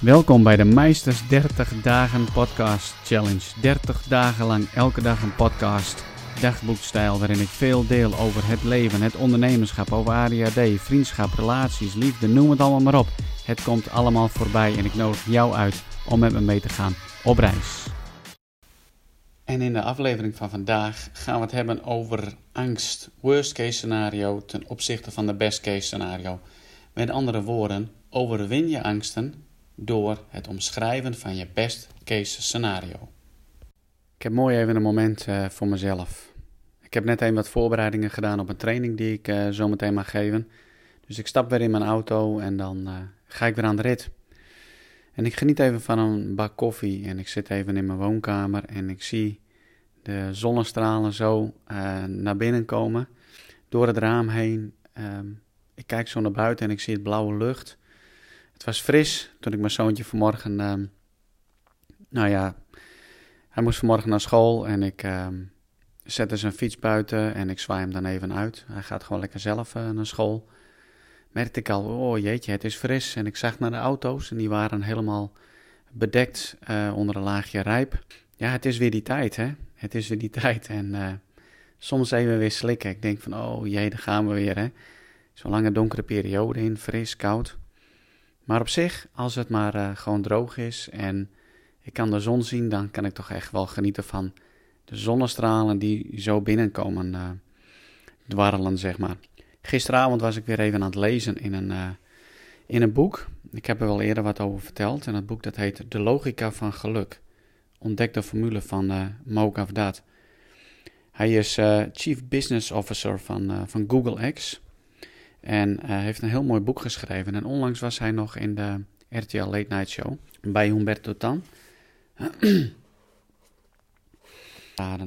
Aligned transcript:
Welkom 0.00 0.42
bij 0.42 0.56
de 0.56 0.64
Meisters 0.64 1.28
30 1.28 1.82
Dagen 1.82 2.32
Podcast 2.32 2.94
Challenge. 3.04 3.60
30 3.60 4.02
dagen 4.02 4.46
lang 4.46 4.68
elke 4.74 5.02
dag 5.02 5.22
een 5.22 5.34
podcast, 5.34 6.04
dagboekstijl 6.40 7.18
waarin 7.18 7.40
ik 7.40 7.48
veel 7.48 7.86
deel 7.86 8.14
over 8.18 8.48
het 8.48 8.62
leven, 8.62 9.02
het 9.02 9.16
ondernemerschap, 9.16 9.92
over 9.92 10.12
ADHD, 10.12 10.80
vriendschap, 10.80 11.32
relaties, 11.32 11.94
liefde, 11.94 12.28
noem 12.28 12.50
het 12.50 12.60
allemaal 12.60 12.80
maar 12.80 12.98
op. 12.98 13.06
Het 13.44 13.62
komt 13.62 13.90
allemaal 13.90 14.28
voorbij 14.28 14.76
en 14.76 14.84
ik 14.84 14.94
nodig 14.94 15.24
jou 15.26 15.54
uit 15.54 15.82
om 16.08 16.18
met 16.18 16.32
me 16.32 16.40
mee 16.40 16.60
te 16.60 16.68
gaan 16.68 16.94
op 17.24 17.38
reis. 17.38 17.86
En 19.44 19.60
in 19.60 19.72
de 19.72 19.82
aflevering 19.82 20.34
van 20.34 20.50
vandaag 20.50 21.08
gaan 21.12 21.34
we 21.34 21.40
het 21.40 21.52
hebben 21.52 21.84
over 21.84 22.34
angst, 22.52 23.10
worst 23.20 23.52
case 23.52 23.72
scenario 23.72 24.44
ten 24.44 24.62
opzichte 24.66 25.10
van 25.10 25.26
de 25.26 25.34
best 25.34 25.60
case 25.60 25.80
scenario. 25.86 26.40
Met 26.92 27.10
andere 27.10 27.42
woorden, 27.42 27.90
overwin 28.10 28.68
je 28.68 28.82
angsten 28.82 29.48
door 29.82 30.18
het 30.28 30.48
omschrijven 30.48 31.14
van 31.14 31.36
je 31.36 31.46
best 31.54 31.88
case 32.04 32.42
scenario. 32.42 33.08
Ik 34.16 34.22
heb 34.22 34.32
mooi 34.32 34.56
even 34.56 34.76
een 34.76 34.82
moment 34.82 35.26
uh, 35.28 35.48
voor 35.48 35.68
mezelf. 35.68 36.32
Ik 36.80 36.94
heb 36.94 37.04
net 37.04 37.20
even 37.20 37.34
wat 37.34 37.48
voorbereidingen 37.48 38.10
gedaan 38.10 38.40
op 38.40 38.48
een 38.48 38.56
training 38.56 38.96
die 38.96 39.12
ik 39.12 39.28
uh, 39.28 39.48
zo 39.48 39.68
meteen 39.68 39.94
mag 39.94 40.10
geven. 40.10 40.48
Dus 41.06 41.18
ik 41.18 41.26
stap 41.26 41.50
weer 41.50 41.60
in 41.60 41.70
mijn 41.70 41.82
auto 41.82 42.38
en 42.38 42.56
dan 42.56 42.88
uh, 42.88 42.94
ga 43.24 43.46
ik 43.46 43.54
weer 43.54 43.64
aan 43.64 43.76
de 43.76 43.82
rit. 43.82 44.10
En 45.12 45.26
ik 45.26 45.34
geniet 45.34 45.58
even 45.58 45.80
van 45.80 45.98
een 45.98 46.34
bak 46.34 46.56
koffie 46.56 47.06
en 47.06 47.18
ik 47.18 47.28
zit 47.28 47.50
even 47.50 47.76
in 47.76 47.86
mijn 47.86 47.98
woonkamer 47.98 48.64
en 48.64 48.90
ik 48.90 49.02
zie 49.02 49.40
de 50.02 50.28
zonnestralen 50.32 51.12
zo 51.12 51.54
naar 52.06 52.36
binnen 52.36 52.64
komen 52.64 53.08
door 53.68 53.86
het 53.86 53.96
raam 53.96 54.28
heen. 54.28 54.74
Um, 54.98 55.42
ik 55.74 55.86
kijk 55.86 56.08
zo 56.08 56.20
naar 56.20 56.30
buiten 56.30 56.66
en 56.66 56.72
ik 56.72 56.80
zie 56.80 56.94
het 56.94 57.02
blauwe 57.02 57.36
lucht. 57.36 57.78
Het 58.60 58.68
was 58.68 58.80
fris 58.80 59.30
toen 59.40 59.52
ik 59.52 59.58
mijn 59.58 59.70
zoontje 59.70 60.04
vanmorgen. 60.04 60.52
Uh, 60.52 60.74
nou 62.08 62.28
ja, 62.28 62.54
hij 63.48 63.62
moest 63.62 63.78
vanmorgen 63.78 64.10
naar 64.10 64.20
school 64.20 64.66
en 64.66 64.82
ik 64.82 65.02
uh, 65.02 65.26
zette 66.04 66.36
zijn 66.36 66.52
fiets 66.52 66.78
buiten 66.78 67.34
en 67.34 67.50
ik 67.50 67.58
zwaai 67.58 67.80
hem 67.80 67.92
dan 67.92 68.04
even 68.04 68.34
uit. 68.34 68.64
Hij 68.66 68.82
gaat 68.82 69.04
gewoon 69.04 69.20
lekker 69.20 69.40
zelf 69.40 69.74
uh, 69.74 69.90
naar 69.90 70.06
school. 70.06 70.48
Merkte 71.30 71.60
ik 71.60 71.68
al, 71.68 71.84
oh 71.84 72.18
jeetje, 72.18 72.52
het 72.52 72.64
is 72.64 72.74
fris. 72.76 73.16
En 73.16 73.26
ik 73.26 73.36
zag 73.36 73.58
naar 73.58 73.70
de 73.70 73.76
auto's 73.76 74.30
en 74.30 74.36
die 74.36 74.48
waren 74.48 74.82
helemaal 74.82 75.32
bedekt 75.90 76.56
uh, 76.70 76.92
onder 76.96 77.16
een 77.16 77.22
laagje 77.22 77.60
rijp. 77.60 78.04
Ja, 78.36 78.50
het 78.50 78.64
is 78.64 78.78
weer 78.78 78.90
die 78.90 79.02
tijd, 79.02 79.36
hè? 79.36 79.54
Het 79.74 79.94
is 79.94 80.08
weer 80.08 80.18
die 80.18 80.30
tijd. 80.30 80.68
En 80.68 80.94
uh, 80.94 81.12
soms 81.78 82.10
even 82.10 82.38
weer 82.38 82.50
slikken. 82.50 82.90
Ik 82.90 83.02
denk 83.02 83.20
van, 83.20 83.34
oh 83.34 83.66
jee, 83.66 83.90
daar 83.90 83.98
gaan 83.98 84.28
we 84.28 84.34
weer, 84.34 84.58
hè? 84.58 84.68
Zo'n 85.32 85.50
lange 85.50 85.72
donkere 85.72 86.02
periode 86.02 86.60
in, 86.60 86.76
fris, 86.76 87.16
koud. 87.16 87.58
Maar 88.50 88.60
op 88.60 88.68
zich, 88.68 89.06
als 89.12 89.34
het 89.34 89.48
maar 89.48 89.74
uh, 89.74 89.90
gewoon 89.94 90.22
droog 90.22 90.56
is 90.56 90.88
en 90.88 91.30
ik 91.80 91.92
kan 91.92 92.10
de 92.10 92.20
zon 92.20 92.42
zien, 92.42 92.68
dan 92.68 92.90
kan 92.90 93.04
ik 93.04 93.12
toch 93.12 93.30
echt 93.30 93.50
wel 93.50 93.66
genieten 93.66 94.04
van 94.04 94.32
de 94.84 94.96
zonnestralen 94.96 95.78
die 95.78 96.20
zo 96.20 96.40
binnenkomen 96.40 97.12
uh, 97.12 97.30
dwarrelen, 98.28 98.78
zeg 98.78 98.98
maar. 98.98 99.16
Gisteravond 99.62 100.20
was 100.20 100.36
ik 100.36 100.46
weer 100.46 100.60
even 100.60 100.80
aan 100.80 100.86
het 100.86 100.94
lezen 100.94 101.36
in 101.36 101.52
een, 101.52 101.70
uh, 101.70 101.88
in 102.66 102.82
een 102.82 102.92
boek. 102.92 103.26
Ik 103.50 103.66
heb 103.66 103.80
er 103.80 103.86
wel 103.86 104.00
eerder 104.00 104.22
wat 104.22 104.40
over 104.40 104.60
verteld. 104.60 105.06
En 105.06 105.12
dat 105.12 105.26
boek 105.26 105.42
dat 105.42 105.56
heet 105.56 105.84
De 105.88 105.98
Logica 105.98 106.52
van 106.52 106.72
Geluk. 106.72 107.20
Ontdek 107.78 108.14
de 108.14 108.22
formule 108.22 108.60
van 108.60 108.90
uh, 108.90 109.06
Mo. 109.24 109.52
Hij 111.12 111.34
is 111.34 111.58
Chief 111.92 112.24
Business 112.28 112.70
Officer 112.70 113.20
van, 113.20 113.68
van 113.68 113.84
Google 113.88 114.32
X. 114.32 114.60
En 115.40 115.70
uh, 115.70 115.88
heeft 115.88 116.22
een 116.22 116.28
heel 116.28 116.42
mooi 116.42 116.60
boek 116.60 116.80
geschreven. 116.80 117.34
En 117.34 117.44
onlangs 117.44 117.80
was 117.80 117.98
hij 117.98 118.10
nog 118.10 118.36
in 118.36 118.54
de 118.54 118.80
RTL 119.08 119.44
Late 119.44 119.66
Night 119.68 119.88
Show 119.88 120.18
bij 120.40 120.66
Humberto 120.66 121.16
Tan. 121.16 121.42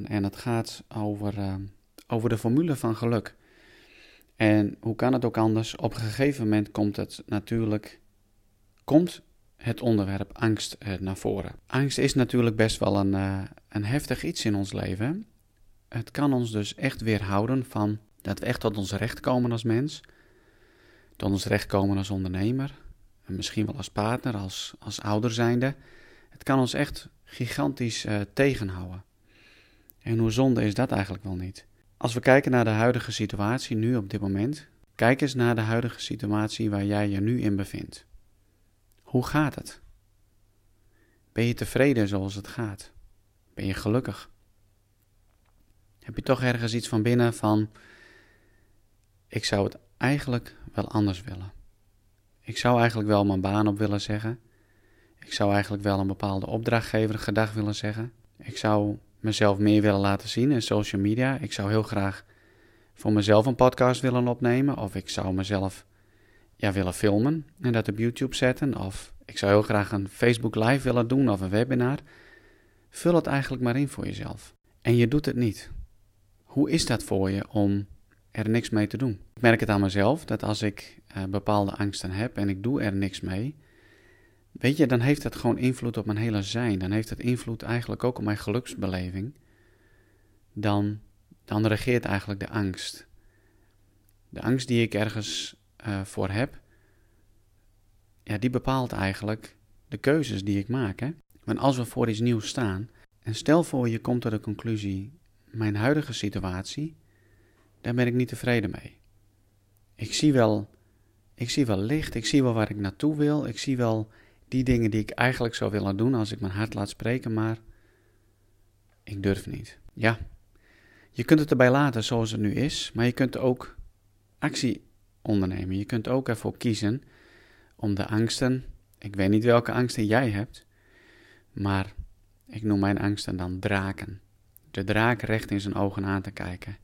en 0.08 0.24
het 0.24 0.36
gaat 0.36 0.84
over, 0.96 1.38
uh, 1.38 1.56
over 2.08 2.30
de 2.30 2.38
formule 2.38 2.76
van 2.76 2.96
geluk. 2.96 3.36
En 4.36 4.76
hoe 4.80 4.96
kan 4.96 5.14
het 5.14 5.26
ook 5.26 5.38
anders? 5.38 5.76
Op 5.76 5.94
een 5.94 6.00
gegeven 6.00 6.44
moment 6.44 6.72
komt 6.72 6.96
het 6.96 7.24
natuurlijk 7.26 8.00
komt 8.84 9.22
het 9.56 9.82
onderwerp 9.82 10.38
angst 10.38 10.78
uh, 10.80 10.94
naar 11.00 11.18
voren. 11.18 11.56
Angst 11.68 11.98
is 11.98 12.14
natuurlijk 12.14 12.56
best 12.56 12.80
wel 12.80 12.98
een, 12.98 13.14
een 13.70 13.86
heftig 13.86 14.24
iets 14.24 14.46
in 14.46 14.56
ons 14.56 14.74
leven. 14.74 15.26
Het 15.88 16.12
kan 16.12 16.34
ons 16.34 16.52
dus 16.52 16.76
echt 16.76 17.02
weerhouden 17.02 17.66
van 17.66 17.98
dat 18.22 18.40
we 18.40 18.46
echt 18.46 18.60
tot 18.60 18.78
ons 18.78 18.92
recht 18.92 19.20
komen 19.20 19.52
als 19.52 19.64
mens 19.64 20.02
tot 21.24 21.32
ons 21.32 21.46
recht 21.46 21.66
komen 21.66 21.98
als 21.98 22.10
ondernemer. 22.10 22.74
En 23.26 23.36
misschien 23.36 23.66
wel 23.66 23.76
als 23.76 23.90
partner, 23.90 24.38
als, 24.38 24.74
als 24.80 25.02
ouder 25.02 25.32
zijnde. 25.32 25.76
Het 26.30 26.44
kan 26.44 26.60
ons 26.60 26.74
echt 26.74 27.10
gigantisch 27.24 28.06
uh, 28.06 28.22
tegenhouden. 28.34 29.04
En 30.02 30.18
hoe 30.18 30.32
zonde 30.32 30.64
is 30.64 30.74
dat 30.74 30.92
eigenlijk 30.92 31.24
wel 31.24 31.36
niet? 31.36 31.66
Als 31.98 32.14
we 32.14 32.20
kijken 32.20 32.52
naar 32.52 32.64
de 32.64 32.70
huidige 32.70 33.12
situatie 33.12 33.76
nu 33.76 33.96
op 33.96 34.10
dit 34.10 34.22
moment, 34.22 34.68
kijk 34.96 35.22
eens 35.22 35.34
naar 35.34 35.56
de 35.56 35.62
huidige 35.62 36.00
situatie 36.00 36.70
waar 36.70 36.86
jij 36.86 37.10
je 37.10 37.22
nu 37.22 37.42
in 37.42 37.56
bevindt. 37.56 38.06
Hoe 39.02 39.26
gaat 39.26 39.56
het? 39.56 39.82
Ben 41.32 41.46
je 41.46 41.54
tevreden 41.54 42.08
zoals 42.08 42.36
het 42.36 42.48
gaat? 42.48 42.92
Ben 43.54 43.66
je 43.66 43.74
gelukkig? 43.74 44.30
Heb 46.00 46.16
je 46.16 46.22
toch 46.22 46.42
ergens 46.42 46.74
iets 46.74 46.88
van 46.88 47.02
binnen 47.02 47.34
van: 47.34 47.70
ik 49.28 49.46
zou 49.46 49.64
het 49.64 49.78
eigenlijk 49.98 50.56
wel 50.74 50.88
anders 50.88 51.22
willen. 51.22 51.52
Ik 52.42 52.58
zou 52.58 52.80
eigenlijk 52.80 53.10
wel 53.10 53.26
mijn 53.26 53.42
baan 53.42 53.68
op 53.68 53.78
willen 53.78 54.02
zeggen. 54.02 54.40
Ik 55.20 55.34
zou 55.34 55.54
eigenlijk 55.54 55.84
wel 55.84 56.00
een 56.00 56.08
bepaalde 56.08 56.46
opdrachtgever 56.46 57.20
gedag 57.20 57.54
willen 57.54 57.76
zeggen. 57.76 58.12
Ik 58.38 58.58
zou 58.58 58.98
mezelf 59.20 59.58
meer 59.58 59.82
willen 59.82 60.00
laten 60.00 60.30
zien 60.30 60.52
in 60.52 60.62
social 60.62 61.02
media. 61.02 61.38
Ik 61.38 61.54
zou 61.54 61.70
heel 61.70 61.84
graag 61.84 62.26
voor 62.94 63.14
mezelf 63.14 63.46
een 63.46 63.56
podcast 63.56 64.02
willen 64.02 64.28
opnemen. 64.28 64.78
Of 64.78 64.96
ik 64.96 65.10
zou 65.10 65.34
mezelf 65.34 65.86
ja, 66.56 66.72
willen 66.72 66.94
filmen 66.94 67.48
en 67.62 67.72
dat 67.72 67.88
op 67.88 67.98
YouTube 67.98 68.36
zetten. 68.36 68.78
Of 68.78 69.14
ik 69.26 69.38
zou 69.38 69.52
heel 69.52 69.62
graag 69.62 69.92
een 69.92 70.10
Facebook 70.10 70.56
Live 70.56 70.84
willen 70.84 71.08
doen 71.08 71.30
of 71.30 71.42
een 71.42 71.50
webinar. 71.50 71.98
Vul 72.90 73.16
het 73.16 73.28
eigenlijk 73.28 73.64
maar 73.64 73.76
in 73.76 73.90
voor 73.90 74.06
jezelf. 74.06 74.54
En 74.82 74.96
je 74.96 75.08
doet 75.08 75.26
het 75.26 75.36
niet. 75.36 75.72
Hoe 76.44 76.72
is 76.72 76.86
dat 76.86 77.04
voor 77.04 77.32
je 77.32 77.50
om 77.50 77.88
er 78.34 78.50
niks 78.50 78.70
mee 78.70 78.88
te 78.88 78.98
doen. 78.98 79.20
Ik 79.34 79.42
merk 79.42 79.60
het 79.60 79.70
aan 79.70 79.82
mezelf 79.82 80.26
dat 80.26 80.44
als 80.44 80.62
ik 80.62 81.02
uh, 81.18 81.24
bepaalde 81.24 81.72
angsten 81.72 82.12
heb 82.12 82.38
en 82.38 82.50
ik 82.50 82.64
doe 82.64 82.82
er 82.82 82.94
niks 82.94 83.22
mee, 83.22 83.56
weet 84.52 84.78
je, 84.78 84.86
dan 84.86 85.00
heeft 85.00 85.22
dat 85.22 85.36
gewoon 85.36 85.58
invloed 85.58 85.98
op 85.98 86.06
mijn 86.06 86.18
hele 86.18 86.44
zijn. 86.44 86.80
Dan 86.80 86.92
heeft 86.92 87.10
het 87.10 87.20
invloed 87.20 87.62
eigenlijk 87.62 88.04
ook 88.04 88.18
op 88.18 88.24
mijn 88.24 88.38
geluksbeleving. 88.38 89.34
Dan, 90.54 91.00
dan 91.46 91.68
regeert 91.68 92.06
eigenlijk 92.06 92.40
de 92.40 92.50
angst. 92.50 93.08
De 94.30 94.42
angst 94.42 94.68
die 94.68 94.82
ik 94.82 94.94
ergens 94.94 95.56
uh, 95.88 96.02
voor 96.02 96.30
heb, 96.30 96.60
ja, 98.24 98.38
die 98.38 98.50
bepaalt 98.50 98.92
eigenlijk 98.92 99.56
de 99.88 99.98
keuzes 99.98 100.44
die 100.44 100.60
ik 100.60 100.68
maak. 100.68 101.00
Hè? 101.00 101.12
Want 101.44 101.60
als 101.60 101.78
we 101.78 101.86
voor 101.86 102.10
iets 102.10 102.20
nieuws 102.20 102.48
staan, 102.48 102.90
en 103.20 103.36
stel 103.36 103.64
voor 103.64 103.90
je 103.90 104.00
komt 104.00 104.22
tot 104.22 104.32
de 104.32 104.40
conclusie, 104.40 105.12
mijn 105.46 105.76
huidige 105.76 106.14
situatie, 106.14 106.96
daar 107.84 107.94
ben 107.94 108.08
ik 108.08 108.14
niet 108.14 108.28
tevreden 108.28 108.72
mee. 108.72 108.98
Ik 109.96 110.14
zie 110.14 110.34
wel, 110.34 110.70
ik 111.34 111.50
zie 111.50 111.66
wel 111.66 111.78
licht, 111.78 112.16
ik 112.16 112.26
zie 112.26 112.44
wel 112.44 112.54
waar 112.54 112.70
ik 112.70 112.78
naartoe 112.78 113.16
wil, 113.16 113.46
ik 113.46 113.60
zie 113.60 113.78
wel 113.78 114.10
die 114.48 114.64
dingen 114.64 114.92
die 114.92 115.02
ik 115.02 115.10
eigenlijk 115.10 115.56
zou 115.56 115.72
willen 115.72 115.98
doen 115.98 116.14
als 116.14 116.32
ik 116.32 116.40
mijn 116.40 116.54
hart 116.54 116.74
laat 116.74 116.90
spreken, 116.90 117.34
maar 117.34 117.58
ik 119.04 119.24
durf 119.24 119.48
niet. 119.48 119.80
Ja, 119.94 120.20
je 121.12 121.24
kunt 121.24 121.40
het 121.40 121.52
erbij 121.52 121.72
laten 121.72 122.04
zoals 122.04 122.32
het 122.32 122.42
nu 122.42 122.54
is, 122.54 122.92
maar 122.94 123.06
je 123.06 123.12
kunt 123.12 123.38
ook 123.38 123.76
actie 124.40 124.84
ondernemen. 125.22 125.78
Je 125.78 125.86
kunt 125.86 126.08
ook 126.08 126.30
ervoor 126.30 126.58
kiezen 126.58 127.04
om 127.76 127.96
de 127.96 128.08
angsten, 128.08 128.66
ik 128.98 129.16
weet 129.16 129.30
niet 129.30 129.44
welke 129.44 129.72
angsten 129.72 130.06
jij 130.06 130.30
hebt, 130.30 130.66
maar 131.52 131.94
ik 132.48 132.64
noem 132.64 132.80
mijn 132.80 133.00
angsten 133.00 133.36
dan 133.38 133.60
draken. 133.60 134.22
De 134.72 134.84
draak 134.84 135.22
recht 135.22 135.52
in 135.52 135.62
zijn 135.62 135.76
ogen 135.76 136.06
aan 136.06 136.22
te 136.22 136.32
kijken 136.32 136.78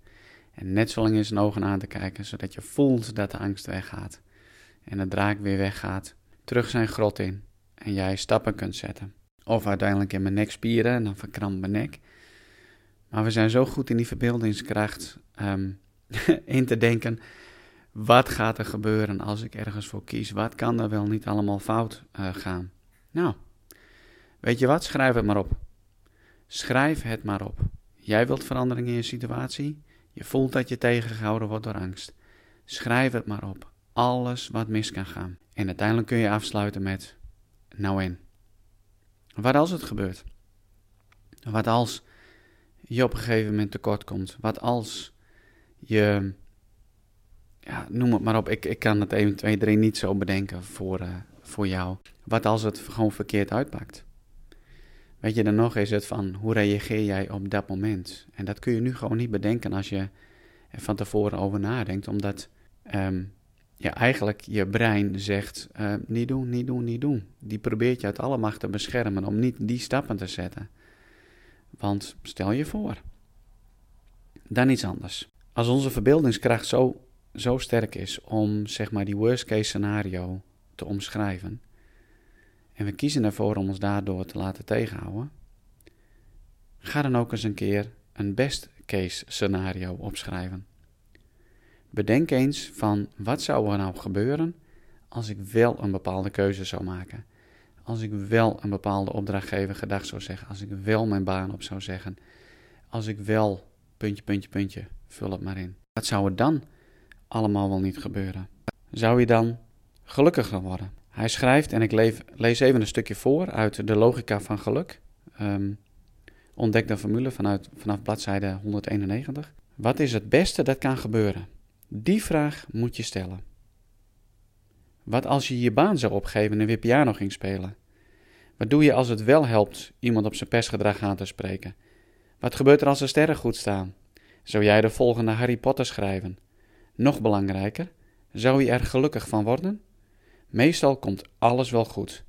en 0.59 0.73
net 0.73 0.91
zo 0.91 1.01
lang 1.01 1.15
in 1.15 1.25
zijn 1.25 1.39
ogen 1.39 1.63
aan 1.63 1.79
te 1.79 1.87
kijken, 1.87 2.25
zodat 2.25 2.53
je 2.53 2.61
voelt 2.61 3.15
dat 3.15 3.31
de 3.31 3.37
angst 3.37 3.65
weggaat. 3.65 4.21
En 4.83 4.97
de 4.97 5.07
draak 5.07 5.39
weer 5.39 5.57
weggaat, 5.57 6.15
terug 6.43 6.69
zijn 6.69 6.87
grot 6.87 7.19
in. 7.19 7.43
En 7.73 7.93
jij 7.93 8.15
stappen 8.15 8.55
kunt 8.55 8.75
zetten. 8.75 9.13
Of 9.43 9.67
uiteindelijk 9.67 10.13
in 10.13 10.21
mijn 10.21 10.33
nekspieren 10.33 10.91
en 10.91 11.03
dan 11.03 11.15
verkrampt 11.15 11.59
mijn 11.59 11.71
nek. 11.71 11.99
Maar 13.09 13.23
we 13.23 13.31
zijn 13.31 13.49
zo 13.49 13.65
goed 13.65 13.89
in 13.89 13.97
die 13.97 14.07
verbeeldingskracht 14.07 15.19
um, 15.41 15.79
in 16.45 16.65
te 16.65 16.77
denken. 16.77 17.19
Wat 17.91 18.29
gaat 18.29 18.57
er 18.57 18.65
gebeuren 18.65 19.19
als 19.19 19.41
ik 19.41 19.55
ergens 19.55 19.87
voor 19.87 20.03
kies? 20.03 20.31
Wat 20.31 20.55
kan 20.55 20.79
er 20.79 20.89
wel 20.89 21.07
niet 21.07 21.25
allemaal 21.25 21.59
fout 21.59 22.03
uh, 22.19 22.33
gaan? 22.33 22.71
Nou, 23.11 23.33
weet 24.39 24.59
je 24.59 24.67
wat? 24.67 24.83
Schrijf 24.83 25.15
het 25.15 25.25
maar 25.25 25.37
op. 25.37 25.51
Schrijf 26.47 27.01
het 27.01 27.23
maar 27.23 27.45
op. 27.45 27.59
Jij 27.95 28.27
wilt 28.27 28.43
verandering 28.43 28.87
in 28.87 28.93
je 28.93 29.01
situatie? 29.01 29.83
Je 30.11 30.23
voelt 30.23 30.51
dat 30.51 30.69
je 30.69 30.77
tegengehouden 30.77 31.47
wordt 31.47 31.63
door 31.63 31.77
angst. 31.77 32.13
Schrijf 32.65 33.11
het 33.11 33.25
maar 33.25 33.43
op. 33.43 33.71
Alles 33.93 34.47
wat 34.47 34.67
mis 34.67 34.91
kan 34.91 35.05
gaan. 35.05 35.37
En 35.53 35.67
uiteindelijk 35.67 36.07
kun 36.07 36.17
je 36.17 36.29
afsluiten 36.29 36.83
met: 36.83 37.15
nou 37.75 38.03
en? 38.03 38.19
Wat 39.35 39.55
als 39.55 39.71
het 39.71 39.83
gebeurt? 39.83 40.23
Wat 41.49 41.67
als 41.67 42.03
je 42.81 43.03
op 43.03 43.13
een 43.13 43.19
gegeven 43.19 43.51
moment 43.51 43.71
tekort 43.71 44.03
komt? 44.03 44.37
Wat 44.39 44.61
als 44.61 45.13
je, 45.77 46.33
ja, 47.59 47.87
noem 47.89 48.13
het 48.13 48.21
maar 48.21 48.37
op, 48.37 48.49
ik, 48.49 48.65
ik 48.65 48.79
kan 48.79 48.99
het 48.99 49.13
1, 49.13 49.35
2, 49.35 49.57
3 49.57 49.77
niet 49.77 49.97
zo 49.97 50.15
bedenken 50.15 50.63
voor, 50.63 51.01
uh, 51.01 51.15
voor 51.41 51.67
jou. 51.67 51.97
Wat 52.23 52.45
als 52.45 52.61
het 52.61 52.79
gewoon 52.79 53.11
verkeerd 53.11 53.51
uitpakt? 53.51 54.05
Weet 55.19 55.35
je, 55.35 55.43
dan 55.43 55.55
nog 55.55 55.75
is 55.75 55.89
het 55.89 56.05
van 56.05 56.33
hoe 56.33 56.53
reageer 56.53 57.03
jij 57.03 57.29
op 57.29 57.49
dat 57.49 57.67
moment? 57.67 58.27
En 58.33 58.45
dat 58.45 58.59
kun 58.59 58.73
je 58.73 58.81
nu 58.81 58.95
gewoon 58.95 59.17
niet 59.17 59.31
bedenken 59.31 59.73
als 59.73 59.89
je 59.89 60.07
er 60.69 60.81
van 60.81 60.95
tevoren 60.95 61.39
over 61.39 61.59
nadenkt, 61.59 62.07
omdat 62.07 62.49
um, 62.95 63.33
ja, 63.75 63.93
eigenlijk 63.93 64.41
je 64.41 64.67
brein 64.67 65.19
zegt: 65.19 65.67
uh, 65.79 65.93
niet 66.07 66.27
doen, 66.27 66.49
niet 66.49 66.67
doen, 66.67 66.83
niet 66.83 67.01
doen. 67.01 67.27
Die 67.39 67.59
probeert 67.59 68.01
je 68.01 68.07
uit 68.07 68.19
alle 68.19 68.37
macht 68.37 68.59
te 68.59 68.67
beschermen 68.67 69.25
om 69.25 69.39
niet 69.39 69.55
die 69.59 69.79
stappen 69.79 70.17
te 70.17 70.27
zetten. 70.27 70.69
Want 71.69 72.15
stel 72.21 72.51
je 72.51 72.65
voor, 72.65 73.01
dan 74.47 74.69
iets 74.69 74.85
anders. 74.85 75.29
Als 75.53 75.67
onze 75.67 75.89
verbeeldingskracht 75.89 76.65
zo, 76.65 77.07
zo 77.33 77.57
sterk 77.57 77.95
is 77.95 78.21
om 78.21 78.67
zeg 78.67 78.91
maar 78.91 79.05
die 79.05 79.17
worst 79.17 79.45
case 79.45 79.63
scenario 79.63 80.41
te 80.75 80.85
omschrijven, 80.85 81.61
en 82.79 82.85
we 82.85 82.91
kiezen 82.91 83.23
ervoor 83.23 83.55
om 83.55 83.67
ons 83.67 83.79
daardoor 83.79 84.25
te 84.25 84.37
laten 84.37 84.65
tegenhouden, 84.65 85.31
ga 86.77 87.01
dan 87.01 87.17
ook 87.17 87.31
eens 87.31 87.43
een 87.43 87.53
keer 87.53 87.91
een 88.13 88.33
best 88.35 88.69
case 88.85 89.25
scenario 89.27 89.93
opschrijven. 89.93 90.65
Bedenk 91.89 92.31
eens 92.31 92.71
van 92.73 93.07
wat 93.15 93.41
zou 93.41 93.71
er 93.71 93.77
nou 93.77 93.95
gebeuren 93.95 94.55
als 95.07 95.29
ik 95.29 95.39
wel 95.39 95.83
een 95.83 95.91
bepaalde 95.91 96.29
keuze 96.29 96.63
zou 96.63 96.83
maken. 96.83 97.25
Als 97.83 98.01
ik 98.01 98.11
wel 98.11 98.63
een 98.63 98.69
bepaalde 98.69 99.13
opdrachtgever 99.13 99.75
gedag 99.75 100.05
zou 100.05 100.21
zeggen. 100.21 100.47
Als 100.47 100.61
ik 100.61 100.69
wel 100.69 101.07
mijn 101.07 101.23
baan 101.23 101.53
op 101.53 101.63
zou 101.63 101.81
zeggen. 101.81 102.17
Als 102.89 103.07
ik 103.07 103.19
wel 103.19 103.67
puntje, 103.97 104.23
puntje, 104.23 104.49
puntje, 104.49 104.87
vul 105.07 105.31
het 105.31 105.41
maar 105.41 105.57
in. 105.57 105.75
Wat 105.93 106.05
zou 106.05 106.25
er 106.25 106.35
dan 106.35 106.63
allemaal 107.27 107.69
wel 107.69 107.79
niet 107.79 107.97
gebeuren? 107.97 108.49
Zou 108.91 109.19
je 109.19 109.25
dan 109.25 109.57
gelukkiger 110.03 110.61
worden? 110.61 110.98
Hij 111.09 111.27
schrijft, 111.27 111.73
en 111.73 111.81
ik 111.81 111.91
lees 112.35 112.59
even 112.59 112.81
een 112.81 112.87
stukje 112.87 113.15
voor 113.15 113.51
uit 113.51 113.87
De 113.87 113.95
Logica 113.95 114.39
van 114.39 114.59
Geluk. 114.59 115.01
Um, 115.41 115.79
ontdek 116.53 116.87
de 116.87 116.97
formule 116.97 117.31
vanuit, 117.31 117.69
vanaf 117.75 118.01
bladzijde 118.01 118.59
191. 118.63 119.53
Wat 119.75 119.99
is 119.99 120.13
het 120.13 120.29
beste 120.29 120.63
dat 120.63 120.77
kan 120.77 120.97
gebeuren? 120.97 121.47
Die 121.87 122.23
vraag 122.23 122.65
moet 122.71 122.97
je 122.97 123.03
stellen. 123.03 123.39
Wat 125.03 125.25
als 125.25 125.47
je 125.47 125.59
je 125.59 125.71
baan 125.71 125.97
zou 125.97 126.13
opgeven 126.13 126.59
en 126.59 126.65
weer 126.65 126.77
piano 126.77 127.13
ging 127.13 127.31
spelen? 127.31 127.75
Wat 128.57 128.69
doe 128.69 128.83
je 128.83 128.93
als 128.93 129.07
het 129.07 129.23
wel 129.23 129.47
helpt 129.47 129.91
iemand 129.99 130.25
op 130.25 130.35
zijn 130.35 130.49
persgedrag 130.49 131.01
aan 131.01 131.15
te 131.15 131.25
spreken? 131.25 131.75
Wat 132.39 132.55
gebeurt 132.55 132.81
er 132.81 132.87
als 132.87 133.01
er 133.01 133.07
sterren 133.07 133.35
goed 133.35 133.55
staan? 133.55 133.93
Zou 134.43 134.63
jij 134.63 134.81
de 134.81 134.89
volgende 134.89 135.31
Harry 135.31 135.57
Potter 135.57 135.85
schrijven? 135.85 136.37
Nog 136.95 137.21
belangrijker, 137.21 137.91
zou 138.33 138.63
je 138.63 138.71
er 138.71 138.79
gelukkig 138.79 139.27
van 139.27 139.43
worden? 139.43 139.81
Meestal 140.49 140.97
komt 140.97 141.21
alles 141.37 141.71
wel 141.71 141.85
goed. 141.85 142.23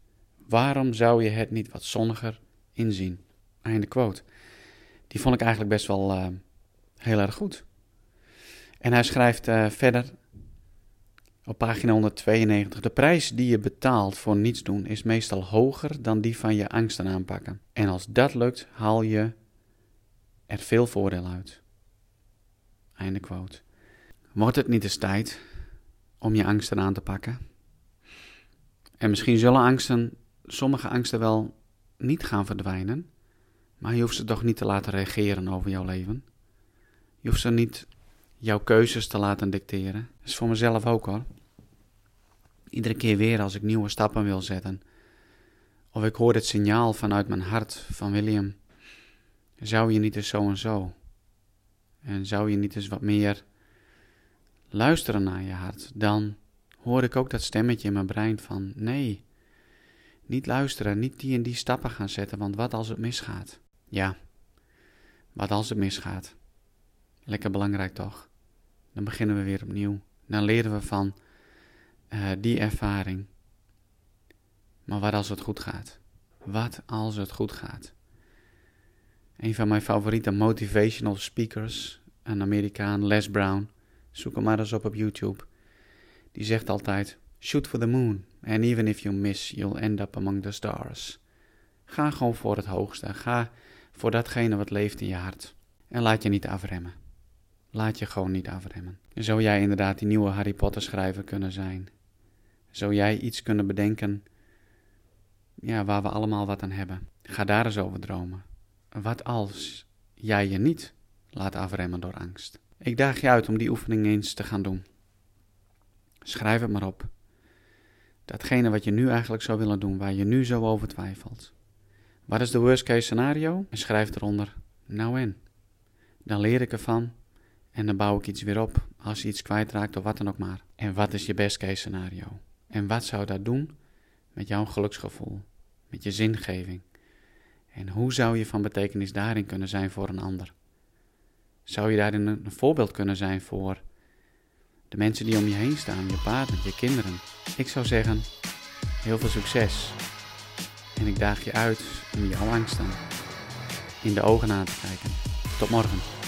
Waarom 0.46 0.92
zou 0.92 1.24
je 1.24 1.30
het 1.30 1.50
niet 1.50 1.70
wat 1.70 1.82
zonniger 1.82 2.40
inzien? 2.72 3.20
Einde 3.62 3.86
quote. 3.86 4.22
Die 5.06 5.20
vond 5.20 5.34
ik 5.34 5.40
eigenlijk 5.40 5.70
best 5.70 5.86
wel 5.86 6.12
uh, 6.14 6.26
heel 6.96 7.18
erg 7.18 7.34
goed. 7.34 7.64
En 8.78 8.92
hij 8.92 9.02
schrijft 9.02 9.48
uh, 9.48 9.70
verder 9.70 10.04
op 11.44 11.58
pagina 11.58 11.92
192: 11.92 12.80
De 12.80 12.90
prijs 12.90 13.30
die 13.30 13.46
je 13.46 13.58
betaalt 13.58 14.18
voor 14.18 14.36
niets 14.36 14.62
doen 14.62 14.86
is 14.86 15.02
meestal 15.02 15.44
hoger 15.44 16.02
dan 16.02 16.20
die 16.20 16.36
van 16.36 16.54
je 16.54 16.68
angsten 16.68 17.06
aanpakken. 17.06 17.60
En 17.72 17.88
als 17.88 18.06
dat 18.06 18.34
lukt, 18.34 18.68
haal 18.72 19.02
je 19.02 19.32
er 20.46 20.58
veel 20.58 20.86
voordeel 20.86 21.26
uit. 21.26 21.62
Einde 22.94 23.20
quote. 23.20 23.58
Wordt 24.32 24.56
het 24.56 24.68
niet 24.68 24.82
eens 24.82 24.96
tijd 24.96 25.40
om 26.18 26.34
je 26.34 26.44
angsten 26.44 26.80
aan 26.80 26.92
te 26.92 27.00
pakken? 27.00 27.38
En 29.00 29.10
misschien 29.10 29.38
zullen 29.38 29.60
angsten, 29.60 30.16
sommige 30.44 30.88
angsten 30.88 31.18
wel 31.18 31.54
niet 31.96 32.24
gaan 32.24 32.46
verdwijnen, 32.46 33.10
maar 33.78 33.94
je 33.94 34.00
hoeft 34.00 34.16
ze 34.16 34.24
toch 34.24 34.42
niet 34.42 34.56
te 34.56 34.64
laten 34.64 34.92
reageren 34.92 35.48
over 35.48 35.70
jouw 35.70 35.84
leven. 35.84 36.24
Je 37.20 37.28
hoeft 37.28 37.40
ze 37.40 37.50
niet 37.50 37.86
jouw 38.36 38.58
keuzes 38.58 39.06
te 39.06 39.18
laten 39.18 39.50
dicteren. 39.50 40.08
Dat 40.18 40.28
is 40.28 40.36
voor 40.36 40.48
mezelf 40.48 40.86
ook 40.86 41.06
hoor. 41.06 41.24
Iedere 42.70 42.94
keer 42.94 43.16
weer 43.16 43.40
als 43.40 43.54
ik 43.54 43.62
nieuwe 43.62 43.88
stappen 43.88 44.24
wil 44.24 44.42
zetten. 44.42 44.82
Of 45.90 46.04
ik 46.04 46.14
hoor 46.14 46.34
het 46.34 46.46
signaal 46.46 46.92
vanuit 46.92 47.28
mijn 47.28 47.42
hart 47.42 47.74
van 47.74 48.12
William. 48.12 48.54
Zou 49.60 49.92
je 49.92 49.98
niet 49.98 50.16
eens 50.16 50.28
zo 50.28 50.48
en 50.48 50.58
zo? 50.58 50.92
En 52.02 52.26
zou 52.26 52.50
je 52.50 52.56
niet 52.56 52.76
eens 52.76 52.88
wat 52.88 53.00
meer 53.00 53.44
luisteren 54.68 55.22
naar 55.22 55.42
je 55.42 55.52
hart? 55.52 55.90
Dan 55.94 56.36
hoor 56.82 57.02
ik 57.02 57.16
ook 57.16 57.30
dat 57.30 57.42
stemmetje 57.42 57.88
in 57.88 57.94
mijn 57.94 58.06
brein 58.06 58.38
van 58.38 58.72
nee. 58.76 59.24
Niet 60.26 60.46
luisteren, 60.46 60.98
niet 60.98 61.20
die 61.20 61.36
en 61.36 61.42
die 61.42 61.54
stappen 61.54 61.90
gaan 61.90 62.08
zetten, 62.08 62.38
want 62.38 62.56
wat 62.56 62.74
als 62.74 62.88
het 62.88 62.98
misgaat? 62.98 63.60
Ja, 63.84 64.16
wat 65.32 65.50
als 65.50 65.68
het 65.68 65.78
misgaat? 65.78 66.34
Lekker 67.24 67.50
belangrijk 67.50 67.94
toch? 67.94 68.28
Dan 68.92 69.04
beginnen 69.04 69.36
we 69.36 69.42
weer 69.42 69.62
opnieuw. 69.62 70.00
Dan 70.26 70.42
leren 70.42 70.72
we 70.72 70.82
van 70.82 71.14
uh, 72.08 72.30
die 72.38 72.58
ervaring. 72.58 73.26
Maar 74.84 75.00
wat 75.00 75.12
als 75.12 75.28
het 75.28 75.40
goed 75.40 75.60
gaat? 75.60 75.98
Wat 76.44 76.82
als 76.86 77.16
het 77.16 77.30
goed 77.30 77.52
gaat? 77.52 77.92
Een 79.36 79.54
van 79.54 79.68
mijn 79.68 79.82
favoriete 79.82 80.30
motivational 80.30 81.16
speakers, 81.16 82.00
een 82.22 82.42
Amerikaan, 82.42 83.06
Les 83.06 83.30
Brown, 83.30 83.68
zoek 84.10 84.34
hem 84.34 84.44
maar 84.44 84.58
eens 84.58 84.72
op 84.72 84.84
op 84.84 84.94
YouTube. 84.94 85.44
Die 86.32 86.44
zegt 86.44 86.68
altijd: 86.68 87.18
Shoot 87.38 87.66
for 87.66 87.78
the 87.78 87.86
moon, 87.86 88.24
and 88.42 88.64
even 88.64 88.88
if 88.88 89.00
you 89.00 89.14
miss, 89.14 89.50
you'll 89.50 89.78
end 89.78 90.00
up 90.00 90.16
among 90.16 90.42
the 90.42 90.50
stars. 90.50 91.18
Ga 91.84 92.10
gewoon 92.10 92.34
voor 92.34 92.56
het 92.56 92.66
hoogste. 92.66 93.14
Ga 93.14 93.50
voor 93.92 94.10
datgene 94.10 94.56
wat 94.56 94.70
leeft 94.70 95.00
in 95.00 95.06
je 95.06 95.14
hart. 95.14 95.54
En 95.88 96.02
laat 96.02 96.22
je 96.22 96.28
niet 96.28 96.46
afremmen. 96.46 96.92
Laat 97.70 97.98
je 97.98 98.06
gewoon 98.06 98.30
niet 98.30 98.48
afremmen. 98.48 98.98
Zou 99.14 99.42
jij 99.42 99.60
inderdaad 99.60 99.98
die 99.98 100.08
nieuwe 100.08 100.28
Harry 100.28 100.54
Potter 100.54 100.82
schrijver 100.82 101.24
kunnen 101.24 101.52
zijn? 101.52 101.88
Zou 102.70 102.94
jij 102.94 103.18
iets 103.18 103.42
kunnen 103.42 103.66
bedenken 103.66 104.24
ja, 105.54 105.84
waar 105.84 106.02
we 106.02 106.08
allemaal 106.08 106.46
wat 106.46 106.62
aan 106.62 106.70
hebben? 106.70 107.08
Ga 107.22 107.44
daar 107.44 107.66
eens 107.66 107.78
over 107.78 108.00
dromen. 108.00 108.42
Wat 108.88 109.24
als 109.24 109.86
jij 110.14 110.48
je 110.48 110.58
niet 110.58 110.94
laat 111.30 111.54
afremmen 111.54 112.00
door 112.00 112.14
angst? 112.14 112.58
Ik 112.78 112.96
daag 112.96 113.20
je 113.20 113.28
uit 113.28 113.48
om 113.48 113.58
die 113.58 113.70
oefening 113.70 114.06
eens 114.06 114.34
te 114.34 114.42
gaan 114.42 114.62
doen. 114.62 114.84
Schrijf 116.22 116.60
het 116.60 116.70
maar 116.70 116.86
op. 116.86 117.08
Datgene 118.24 118.70
wat 118.70 118.84
je 118.84 118.90
nu 118.90 119.08
eigenlijk 119.08 119.42
zou 119.42 119.58
willen 119.58 119.80
doen, 119.80 119.98
waar 119.98 120.12
je 120.12 120.24
nu 120.24 120.44
zo 120.44 120.66
over 120.66 120.88
twijfelt. 120.88 121.52
Wat 122.24 122.40
is 122.40 122.50
de 122.50 122.58
worst 122.58 122.82
case 122.82 123.00
scenario? 123.00 123.66
En 123.70 123.78
schrijf 123.78 124.14
eronder, 124.14 124.56
nou 124.86 125.20
en. 125.20 125.36
Dan 126.22 126.40
leer 126.40 126.60
ik 126.60 126.72
ervan 126.72 127.12
en 127.70 127.86
dan 127.86 127.96
bouw 127.96 128.18
ik 128.18 128.26
iets 128.26 128.42
weer 128.42 128.60
op 128.60 128.86
als 128.96 129.22
je 129.22 129.28
iets 129.28 129.42
kwijtraakt 129.42 129.96
of 129.96 130.04
wat 130.04 130.16
dan 130.16 130.28
ook 130.28 130.38
maar. 130.38 130.64
En 130.74 130.94
wat 130.94 131.12
is 131.12 131.26
je 131.26 131.34
best 131.34 131.56
case 131.56 131.74
scenario? 131.74 132.40
En 132.66 132.86
wat 132.86 133.04
zou 133.04 133.26
dat 133.26 133.44
doen 133.44 133.70
met 134.32 134.48
jouw 134.48 134.64
geluksgevoel, 134.64 135.40
met 135.88 136.02
je 136.02 136.12
zingeving? 136.12 136.80
En 137.72 137.88
hoe 137.88 138.12
zou 138.12 138.38
je 138.38 138.46
van 138.46 138.62
betekenis 138.62 139.12
daarin 139.12 139.46
kunnen 139.46 139.68
zijn 139.68 139.90
voor 139.90 140.08
een 140.08 140.18
ander? 140.18 140.52
Zou 141.62 141.90
je 141.90 141.96
daarin 141.96 142.26
een 142.26 142.50
voorbeeld 142.50 142.90
kunnen 142.90 143.16
zijn 143.16 143.40
voor 143.40 143.82
de 144.90 144.96
mensen 144.96 145.26
die 145.26 145.36
om 145.36 145.48
je 145.48 145.54
heen 145.54 145.76
staan, 145.76 146.08
je 146.08 146.20
partner, 146.24 146.58
je 146.64 146.74
kinderen? 146.74 147.20
Ik 147.56 147.68
zou 147.68 147.86
zeggen, 147.86 148.22
heel 149.02 149.18
veel 149.18 149.28
succes. 149.28 149.92
En 151.00 151.06
ik 151.06 151.18
daag 151.18 151.44
je 151.44 151.52
uit 151.52 151.80
om 152.16 152.28
jouw 152.28 152.48
angsten 152.48 152.86
in 154.02 154.14
de 154.14 154.22
ogen 154.22 154.52
aan 154.52 154.64
te 154.64 154.72
kijken. 154.82 155.10
Tot 155.58 155.70
morgen. 155.70 156.19